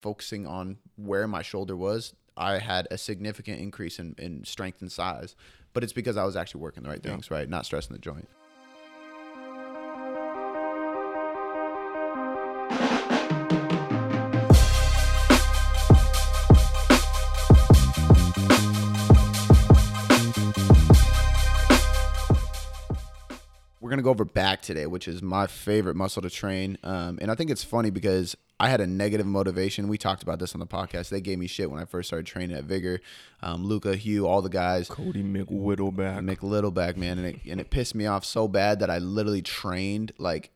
[0.00, 4.90] focusing on where my shoulder was, I had a significant increase in, in strength and
[4.90, 5.34] size.
[5.72, 7.12] But it's because I was actually working the right Yeah.
[7.12, 7.48] things, right?
[7.48, 8.28] Not stressing the joint.
[23.80, 26.76] We're gonna go over back today, which is my favorite muscle to train.
[26.84, 29.88] Um, and I think it's funny because I had a negative motivation.
[29.88, 31.08] We talked about this on the podcast.
[31.08, 33.00] They gave me shit when I first started training at Vigor.
[33.42, 34.86] Um, Luca, Hugh, all the guys.
[34.86, 36.20] Cody McWhittleback.
[36.20, 39.40] Mick Littleback, man, and it, and it pissed me off so bad that I literally
[39.40, 40.50] trained like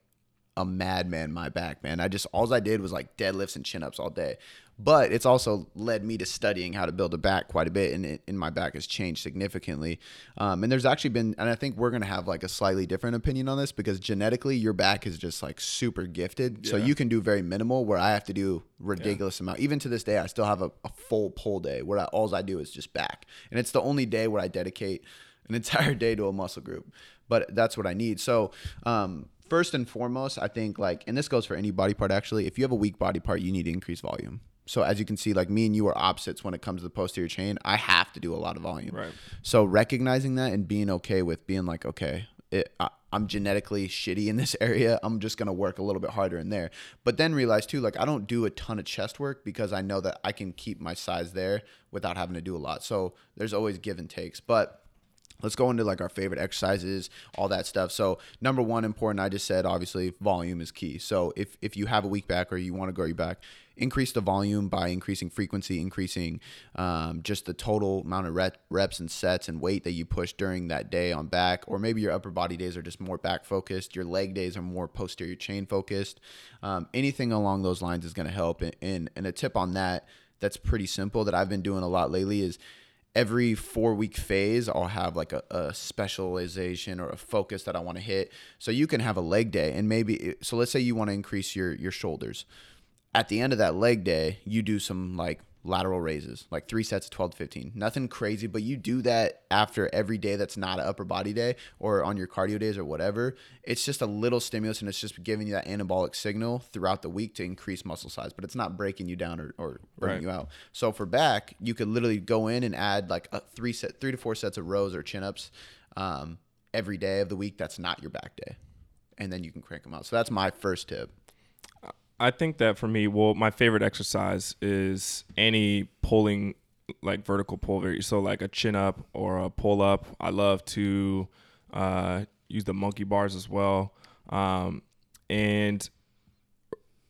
[0.57, 2.01] a madman my back, man.
[2.01, 4.37] I just all I did was like deadlifts and chin ups all day.
[4.77, 7.93] But it's also led me to studying how to build a back quite a bit,
[7.93, 10.01] and, it, and my back has changed significantly.
[10.37, 13.15] Um, and there's actually been, and I think we're gonna have like a slightly different
[13.15, 17.09] opinion on this because genetically your back is just like super gifted, so you can
[17.09, 17.84] do very minimal.
[17.84, 19.61] Where I have to do ridiculous amount.
[19.61, 22.34] Even to this day, I still have a, a full pull day where I, all
[22.34, 25.05] I do is just back, and it's the only day where I dedicate
[25.48, 26.93] an entire day to a muscle group.
[27.28, 28.21] But that's what I need.
[28.21, 28.50] So,
[28.84, 32.47] um, first and foremost, I think like, and this goes for any body part actually.
[32.47, 34.41] If you have a weak body part, you need to increase volume.
[34.67, 36.84] So as you can see, like me and you are opposites when it comes to
[36.84, 37.59] the posterior chain.
[37.65, 38.95] I have to do a lot of volume.
[38.95, 39.12] Right.
[39.42, 44.27] So recognizing that and being okay with being like, okay, it, I, I'm genetically shitty
[44.27, 44.98] in this area.
[45.03, 46.70] I'm just gonna work a little bit harder in there.
[47.05, 49.83] But then realize too, like I don't do a ton of chest work because I
[49.83, 52.83] know that I can keep my size there without having to do a lot.
[52.83, 54.41] So there's always give and takes.
[54.41, 54.84] But
[55.43, 57.93] let's go into like our favorite exercises all that stuff.
[57.93, 60.99] So number one important i just said obviously volume is key.
[60.99, 63.41] So if if you have a weak back or you want to grow your back
[63.77, 66.41] increase the volume by increasing frequency increasing
[66.77, 70.33] um, just the total amount of rep, reps and sets and weight that you push
[70.33, 73.45] during that day on back or maybe your upper body days are just more back
[73.45, 76.21] focused your leg days are more posterior chain focused
[76.62, 78.62] um, anything along those lines is going to help.
[78.62, 80.07] And, and and a tip on that
[80.41, 82.59] that's pretty simple that i've been doing a lot lately is
[83.15, 87.81] every four week phase i'll have like a, a specialization or a focus that i
[87.81, 88.33] want to hit.
[88.59, 91.15] So you can have a leg day and maybe so let's say you want to
[91.15, 92.44] increase your your shoulders.
[93.15, 96.82] At the end of that leg day you do some like lateral raises like three
[96.82, 100.58] sets of 12 to 15 nothing crazy but you do that after every day that's
[100.58, 104.06] not an upper body day or on your cardio days or whatever it's just a
[104.06, 107.82] little stimulus and it's just giving you that anabolic signal throughout the week to increase
[107.84, 110.22] muscle size but it's not breaking you down or, or burning Right.
[110.22, 110.48] you out.
[110.72, 114.10] So for back you could literally go in and add like a three set three
[114.10, 115.50] to four sets of rows or chin-ups
[115.96, 116.36] um,
[116.75, 118.56] every day of the week that's not your back day
[119.16, 120.04] and then you can crank them out.
[120.04, 121.10] So that's my first tip
[122.25, 126.55] I think that for me, well, my favorite exercise is any pulling,
[127.03, 127.81] like vertical pull.
[127.81, 130.07] Very so, like a chin up or a pull up.
[130.19, 131.29] I love to
[131.75, 133.93] uh, use the monkey bars as well.
[134.31, 134.81] Um,
[135.29, 135.87] and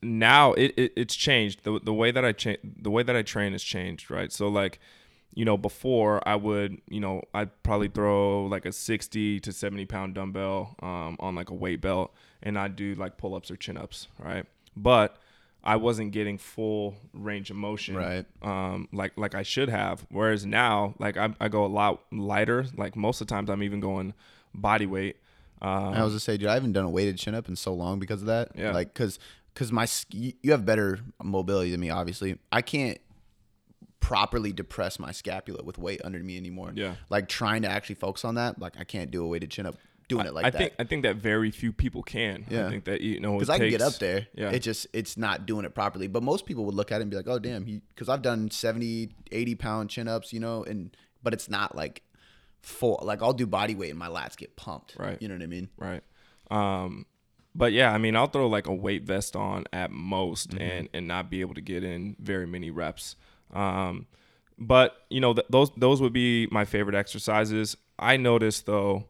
[0.03, 1.63] now it, it it's changed.
[1.63, 4.33] The the way that I cha- the way that I train has changed, right?
[4.33, 4.81] So like,
[5.33, 9.87] you know, before I would, you know, I'd probably throw like a 60 to 70
[9.87, 13.57] pound dumbbell um, on like a weight belt and I'd do like pull ups or
[13.57, 14.45] chin ups, right?
[14.77, 15.17] But
[15.63, 18.27] I wasn't getting full range of motion, Right.
[18.43, 20.07] Um, like like I should have.
[20.11, 22.67] Whereas now, like I, I go a lot lighter.
[22.77, 24.13] Like most of the times, I'm even going
[24.53, 25.17] body weight.
[25.63, 27.73] Um, I was gonna say, dude, I haven't done a weighted chin up in so
[27.73, 28.51] long because of that.
[28.55, 28.73] Yeah.
[28.73, 29.19] Like, cause,
[29.55, 31.89] cause my you have better mobility than me.
[31.89, 32.99] Obviously, I can't
[34.01, 36.73] properly depress my scapula with weight under me anymore.
[36.75, 36.97] Yeah.
[37.09, 39.77] Like trying to actually focus on that, like I can't do a weighted chin up
[40.09, 40.59] doing it like I that.
[40.59, 42.45] think I think that very few people can.
[42.51, 42.67] Yeah.
[42.67, 44.27] I think that you know because I can get up there.
[44.35, 44.51] Yeah.
[44.51, 46.07] It just it's not doing it properly.
[46.09, 48.51] But most people would look at it and be like, "Oh, damn!" Because I've done
[48.51, 52.03] 70, 80 pound chin ups, you know, and but it's not like
[52.63, 53.01] full.
[53.03, 54.95] Like I'll do body weight and my lats get pumped.
[54.99, 55.21] Right.
[55.21, 55.69] You know what I mean?
[55.79, 56.03] right.
[56.51, 57.07] Um,
[57.55, 60.61] but yeah, I mean, I'll throw like a weight vest on at most, Mm-hmm.
[60.63, 63.17] and and not be able to get in very many reps.
[63.53, 64.07] Um,
[64.59, 67.77] but you know, th- those those would be my favorite exercises.
[67.99, 69.07] I notice though,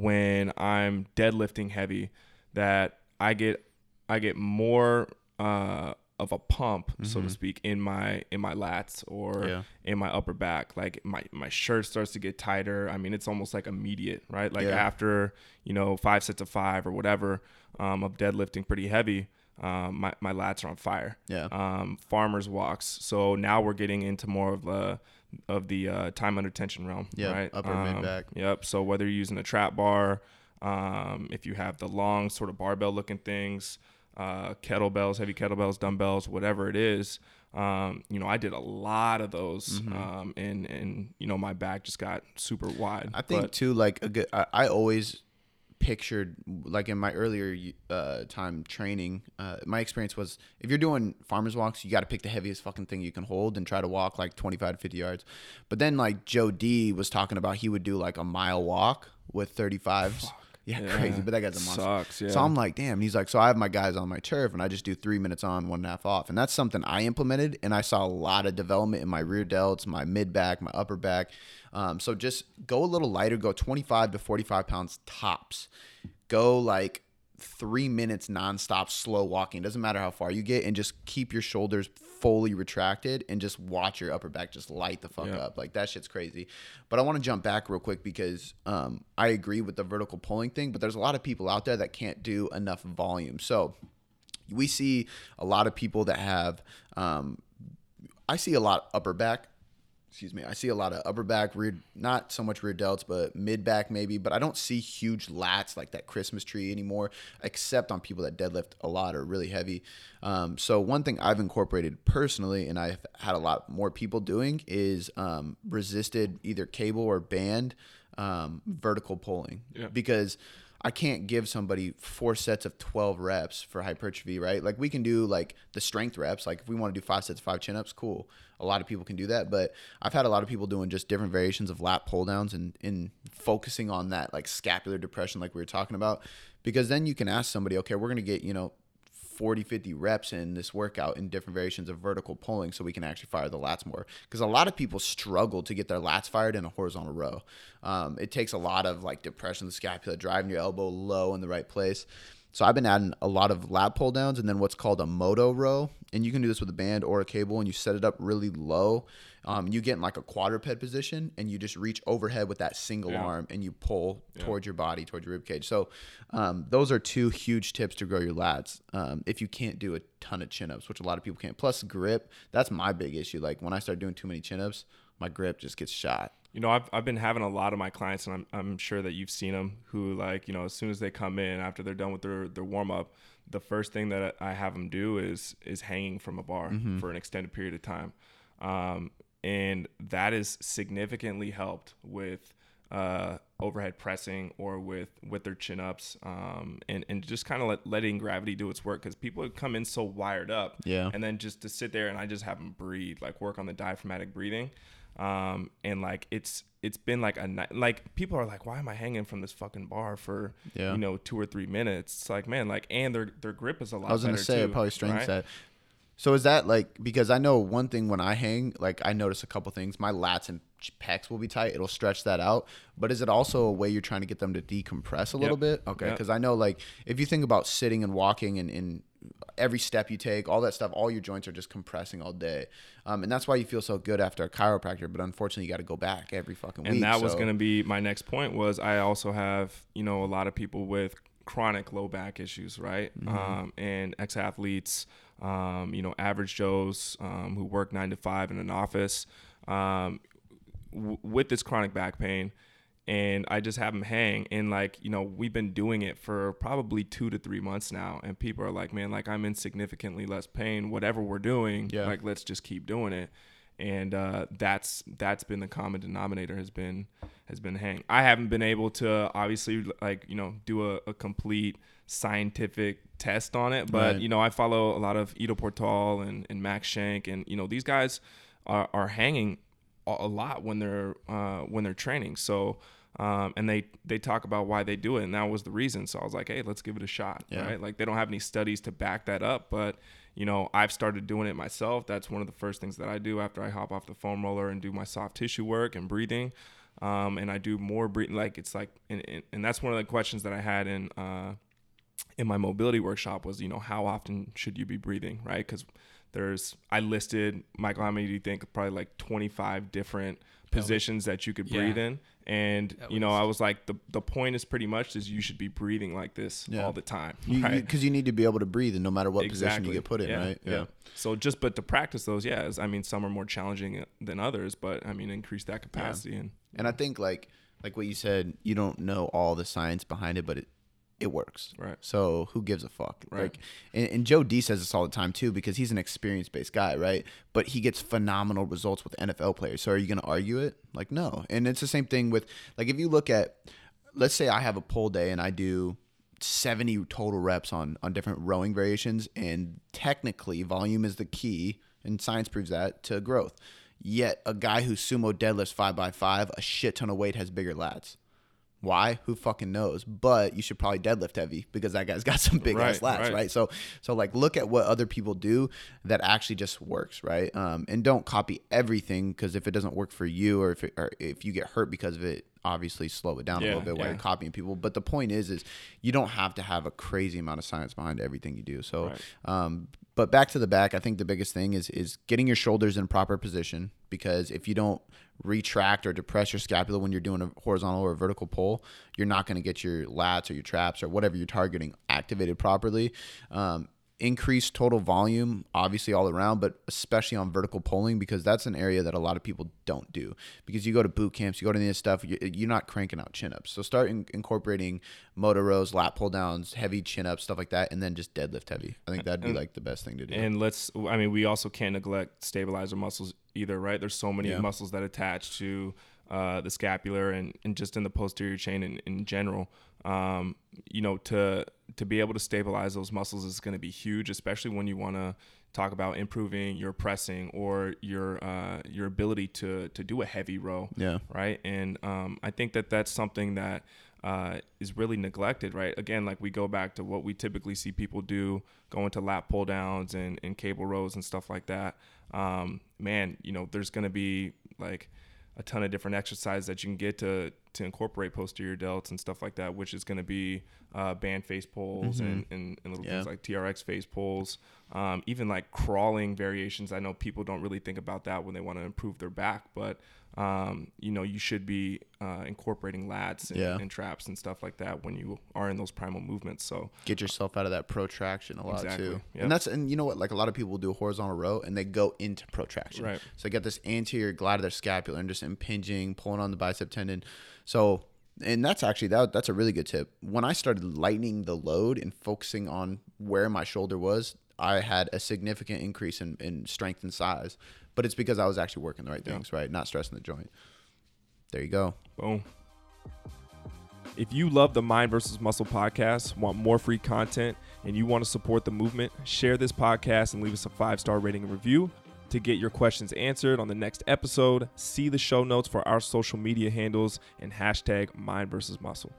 [0.00, 2.10] when I'm deadlifting heavy,
[2.54, 3.64] that I get
[4.08, 9.04] I get more uh, of a pump, so to speak, in my in my lats
[9.06, 9.48] or Mm-hmm.
[9.48, 9.62] Yeah.
[9.84, 10.76] in my upper back.
[10.76, 12.88] Like my my shirt starts to get tighter.
[12.90, 14.52] I mean, it's almost like immediate, right?
[14.52, 14.70] Like Yeah.
[14.86, 15.34] after
[15.64, 17.42] you know five sets of five or whatever
[17.78, 19.28] um, of deadlifting pretty heavy.
[19.60, 21.18] Um, my, my lats are on fire.
[21.26, 21.48] Yeah.
[21.50, 22.86] Um, farmers walks.
[23.00, 25.00] So now we're getting into more of the
[25.48, 27.06] of the uh, time under tension realm.
[27.14, 27.50] Yeah, Right.
[27.52, 28.24] upper, Um, mid, back.
[28.34, 28.64] Yep.
[28.64, 30.22] So whether you're using a trap bar,
[30.62, 33.78] um, if you have the long sort of barbell looking things,
[34.16, 37.20] uh, kettlebells, heavy kettlebells, dumbbells, whatever it is,
[37.54, 39.92] um, you know, I did a lot of those, Mm-hmm.
[39.96, 43.10] um, and and you know, my back just got super wide.
[43.14, 44.26] I think But- too, like a good.
[44.32, 45.22] I, I always
[45.78, 47.56] pictured like in my earlier
[47.90, 49.22] uh, time training.
[49.38, 52.62] Uh, my experience was if you're doing farmers walks, you got to pick the heaviest
[52.62, 55.24] fucking thing you can hold and try to walk like 25 to 50 yards.
[55.68, 59.08] But then like Joe D was talking about he would do like a mile walk
[59.32, 60.30] with 35s.
[60.68, 60.98] Yeah, Yeah.
[60.98, 61.22] crazy.
[61.22, 61.82] But that guy's a monster.
[61.82, 62.28] Sucks, yeah.
[62.28, 62.94] So I'm like, damn.
[62.94, 64.94] And he's like, so I have my guys on my turf, and I just do
[64.94, 67.80] three minutes on, one and a half off, and that's something I implemented, and I
[67.80, 71.30] saw a lot of development in my rear delts, my mid back, my upper back.
[71.72, 75.68] Um, so just go a little lighter, go 25 to 45 pounds tops.
[76.28, 77.00] Go like
[77.38, 79.62] three minutes nonstop slow walking.
[79.62, 81.88] Doesn't matter how far you get, and just keep your shoulders
[82.20, 85.36] fully retracted and just watch your upper back just light the fuck Yeah.
[85.36, 85.56] up.
[85.56, 86.48] Like that shit's crazy.
[86.88, 90.18] But I want to jump back real quick because um, I agree with the vertical
[90.18, 93.38] pulling thing, but there's a lot of people out there that can't do enough volume.
[93.38, 93.74] So
[94.50, 95.06] we see
[95.38, 96.62] a lot of people that have
[96.96, 97.38] um,
[98.28, 99.48] I see a lot upper back.
[100.10, 100.42] Excuse me.
[100.42, 103.62] I see a lot of upper back, rear, not so much rear delts, but mid
[103.62, 104.16] back maybe.
[104.18, 107.10] But I don't see huge lats like that Christmas tree anymore,
[107.42, 109.82] except on people that deadlift a lot or really heavy.
[110.22, 114.62] Um, so one thing I've incorporated personally, and I've had a lot more people doing,
[114.66, 117.74] is um, resisted either cable or band
[118.16, 119.86] um, vertical pulling Yeah.
[119.88, 120.38] because
[120.82, 124.62] I can't give somebody four sets of 12 reps for hypertrophy, right?
[124.62, 126.46] Like we can do like the strength reps.
[126.46, 128.28] Like if we want to do five sets of five chin ups, cool.
[128.60, 130.88] A lot of people can do that, but I've had a lot of people doing
[130.88, 135.40] just different variations of lat pull downs and in focusing on that like scapular depression,
[135.40, 136.22] like we were talking about,
[136.62, 138.72] because then you can ask somebody, okay, we're going to get, you know,
[139.38, 143.04] 40, 50 reps in this workout in different variations of vertical pulling so we can
[143.04, 144.04] actually fire the lats more.
[144.24, 147.42] Because a lot of people struggle to get their lats fired in a horizontal row.
[147.84, 151.36] Um, it takes a lot of like depression of the scapula, driving your elbow low
[151.36, 152.04] in the right place.
[152.58, 155.06] So I've been adding a lot of lat pull downs and then what's called a
[155.06, 155.90] moto row.
[156.12, 158.04] And you can do this with a band or a cable and you set it
[158.04, 159.06] up really low.
[159.44, 162.74] Um, you get in like a quadruped position and you just reach overhead with that
[162.74, 163.22] single Yeah.
[163.22, 165.68] arm and you pull towards your body, towards your rib cage.
[165.68, 165.88] So
[166.30, 168.80] um, those are two huge tips to grow your lats.
[168.92, 171.38] Um, if you can't do a ton of chin ups, which a lot of people
[171.40, 171.56] can't.
[171.56, 173.38] Plus grip, that's my big issue.
[173.38, 174.84] Like when I start doing too many chin ups,
[175.20, 176.32] my grip just gets shot.
[176.52, 179.02] You know, I've, I've been having a lot of my clients, and I'm, I'm sure
[179.02, 181.82] that you've seen them, who like, you know, as soon as they come in after
[181.82, 183.12] they're done with their, their warm up,
[183.50, 186.70] the first thing that I have them do is is hanging from a bar
[187.00, 188.12] for an extended period of time,
[188.60, 189.10] um,
[189.42, 192.52] and that is significantly helped with
[192.90, 197.68] uh, overhead pressing or with with their chin ups, um, and and just kind of
[197.68, 201.10] let, letting gravity do its work because people come in so wired up, Yeah.
[201.12, 203.66] and then just to sit there and I just have them breathe, like work on
[203.66, 204.70] the diaphragmatic breathing.
[205.18, 208.88] Um, and like it's it's been like a ni- like people are like, why am
[208.88, 210.92] I hanging from this fucking bar for Yeah.
[210.92, 212.20] you know two or three minutes?
[212.22, 214.10] It's like man, like and their their grip is a lot.
[214.10, 215.34] I was gonna say too, it probably strengthens right?
[215.42, 215.44] that.
[216.16, 219.42] So is that like because I know one thing when I hang, like I notice
[219.42, 219.98] a couple things.
[220.00, 220.60] My lats and
[221.00, 221.74] pecs will be tight.
[221.74, 222.66] It'll stretch that out.
[222.96, 225.56] But is it also a way you're trying to get them to decompress a little
[225.56, 225.82] bit?
[225.86, 226.14] Okay, Yep.
[226.16, 229.02] because I know like if you think about sitting and walking and, and
[229.58, 232.66] every step you take, all that stuff, all your joints are just compressing all day,
[233.06, 235.10] um, and that's why you feel so good after a chiropractor.
[235.12, 236.92] But unfortunately, you got to go back every fucking week.
[236.94, 240.24] and that was going to be my next point was i also have you know
[240.24, 241.14] a lot of people with
[241.44, 243.36] chronic low back issues right Mm-hmm.
[243.36, 245.06] um, and ex-athletes
[245.40, 249.26] um, you know average joes um, who work nine to five in an office
[249.66, 250.20] um,
[250.92, 252.52] w- with this chronic back pain
[253.08, 256.52] and I just have them hang and like you know we've been doing it for
[256.54, 260.26] probably two to three months now and people are like man like I'm in significantly
[260.26, 262.04] less pain whatever we're doing Yeah.
[262.06, 263.30] like let's just keep doing it
[263.80, 267.06] and uh, that's that's been the common denominator has been
[267.46, 271.14] has been hang I haven't been able to obviously like you know do a, a
[271.14, 274.20] complete scientific test on it but Right.
[274.20, 277.56] you know I follow a lot of Ido Portal and, and Max Shank and you
[277.56, 278.20] know these guys
[278.66, 279.58] are, are hanging
[280.06, 282.36] a a lot when they're uh, when they're training.
[282.36, 282.78] So
[283.18, 286.06] um, and they they talk about why they do it, and that was the reason.
[286.06, 287.64] So I was like, hey, let's give it a shot, Yeah.
[287.66, 287.80] right?
[287.80, 289.96] Like they don't have any studies to back that up, but
[290.34, 292.06] you know, I've started doing it myself.
[292.06, 294.44] That's one of the first things that I do after I hop off the foam
[294.44, 296.52] roller and do my soft tissue work and breathing.
[297.02, 298.36] Um, and I do more breathing.
[298.36, 301.08] Like it's like, and, and, and that's one of the questions that I had in
[301.16, 301.54] uh,
[302.36, 305.66] in my mobility workshop was, you know, how often should you be breathing, right?
[305.66, 305.84] Because
[306.32, 308.70] there's, I listed, Michael, how many do you think?
[308.72, 310.38] Probably like 25 different
[310.70, 311.80] positions that you could Yeah.
[311.80, 312.18] breathe in.
[312.46, 315.30] And, That you know, was- I was like, the, the point is pretty much is
[315.30, 316.84] you should be breathing like this Yeah.
[316.84, 317.84] all the time, You, right?
[317.84, 320.04] because you need to be able to breathe, and no matter what position you get
[320.04, 320.58] put in, yeah, right?
[320.64, 320.84] Yeah.
[321.14, 324.04] So just, but to practice those, yeah, is- I mean, some are more challenging uh,
[324.20, 327.48] than others, but I mean, increase that capacity and And I think like
[327.84, 330.68] like what you said, you don't know all the science behind it, but it
[331.20, 331.72] it works.
[331.78, 331.96] Right.
[332.00, 333.24] So who gives a fuck?
[333.30, 333.42] Right.
[333.42, 333.58] Like
[333.92, 336.72] and, and Joe D says this all the time too, because he's an experience based
[336.72, 337.24] guy, right?
[337.52, 339.82] But he gets phenomenal results with NFL players.
[339.82, 340.76] So are you gonna argue it?
[340.94, 341.44] Like no.
[341.50, 342.46] And it's the same thing with
[342.76, 343.56] like if you look at
[344.14, 345.96] let's say I have a pull day and I do
[346.40, 352.20] 70 total reps on on different rowing variations and technically volume is the key and
[352.20, 353.56] science proves that to growth.
[354.00, 357.50] Yet a guy who sumo deadlifts 5 by 5 a shit ton of weight has
[357.50, 358.16] bigger lats.
[358.80, 359.18] Why?
[359.26, 360.04] Who fucking knows?
[360.04, 363.20] But you should probably deadlift heavy because that guy's got some big ass Right, lats,
[363.22, 363.32] right.
[363.32, 363.50] right.
[363.50, 363.70] So,
[364.00, 365.68] so like look at what other people do
[366.04, 367.54] that actually just works, right?
[367.56, 370.94] Um, and don't copy everything because if it doesn't work for you or if it,
[370.96, 373.96] or if you get hurt because of it, obviously slow it down a little bit
[373.96, 374.76] while you're copying people.
[374.76, 375.64] But the point is, is
[376.02, 378.82] you don't have to have a crazy amount of science behind everything you do.
[378.82, 379.20] So, Right.
[379.46, 382.56] um, but back to the back, I think the biggest thing is is getting your
[382.56, 385.00] shoulders in proper position because if you don't
[385.44, 388.82] retract or depress your scapula when you're doing a horizontal or a vertical pull,
[389.16, 392.58] you're not going to get your lats or your traps or whatever you're targeting activated
[392.58, 393.12] properly.
[393.50, 393.88] Um,
[394.20, 399.00] increase total volume obviously all around but especially on vertical pulling because that's an area
[399.00, 400.34] that a lot of people don't do
[400.66, 403.20] because you go to boot camps you go to this stuff you- you're not cranking
[403.20, 405.00] out chin ups so start in, incorporating
[405.36, 408.68] motor rows lat pull downs heavy chin ups stuff like that and then just deadlift
[408.70, 411.30] heavy i think that'd be like the best thing to do And let's, I mean,
[411.30, 413.98] we also can't neglect stabilizer muscles either, right?
[414.00, 414.58] There's so many Yeah.
[414.60, 415.94] muscles that attach to
[416.30, 419.68] uh, the scapular and, and just in the posterior chain in, in general.
[420.04, 420.56] Um,
[420.90, 421.64] you know, to
[421.96, 424.96] to be able to stabilize those muscles is going to be huge, especially when you
[424.96, 425.34] want to
[425.72, 430.58] talk about improving your pressing or your uh, your ability to to do a heavy
[430.58, 431.60] row yeah right?
[431.64, 433.82] And um, I think that that's something that
[434.24, 435.94] uh, is really neglected, right?
[435.96, 439.48] Again, like we go back to what we typically see people do, going to lat
[439.48, 441.96] pull downs and, and cable rows and stuff like that.
[442.32, 445.08] Um, man, you know, there's going to be like
[445.58, 449.18] a ton of different exercises that you can get to to incorporate posterior delts and
[449.20, 450.62] stuff like that, which is going to be
[450.94, 453.12] uh, band face pulls and, and, and little Yeah.
[453.22, 454.58] things like TRX face pulls,
[454.92, 456.92] um, even like crawling variations.
[456.92, 459.66] I know people don't really think about that when they want to improve their back,
[459.74, 460.00] but
[460.38, 463.76] um, you know you should be uh, incorporating lats and, Yeah.
[463.78, 466.62] and traps and stuff like that when you are in those primal movements.
[466.64, 469.20] So get yourself out of that protraction a lot Exactly, too.
[469.34, 469.42] yep.
[469.42, 470.16] And that's and you know what?
[470.16, 473.04] Like a lot of people do a horizontal row and they go into protraction.
[473.04, 473.20] Right.
[473.36, 476.56] So they get this anterior glide of their scapula and just impinging, pulling on the
[476.56, 477.24] bicep tendon.
[477.64, 478.04] So
[478.40, 480.12] and that's actually that that's a really good tip.
[480.20, 485.08] When I started lightening the load and focusing on where my shoulder was, I had
[485.12, 487.56] a significant increase in, in strength and size.
[487.94, 489.70] But it's because I was actually working the right things, right?
[489.70, 490.50] Not stressing the joint.
[491.50, 491.94] There you go.
[492.16, 492.44] Boom.
[494.16, 498.24] If you love the Mind versus Muscle podcast, want more free content, and you want
[498.24, 501.52] to support the movement, share this podcast and leave us a five star rating and
[501.52, 501.90] review.
[502.30, 506.00] To get your questions answered on the next episode, see the show notes for our
[506.00, 509.12] social media handles and hashtag Mind versus Muscle.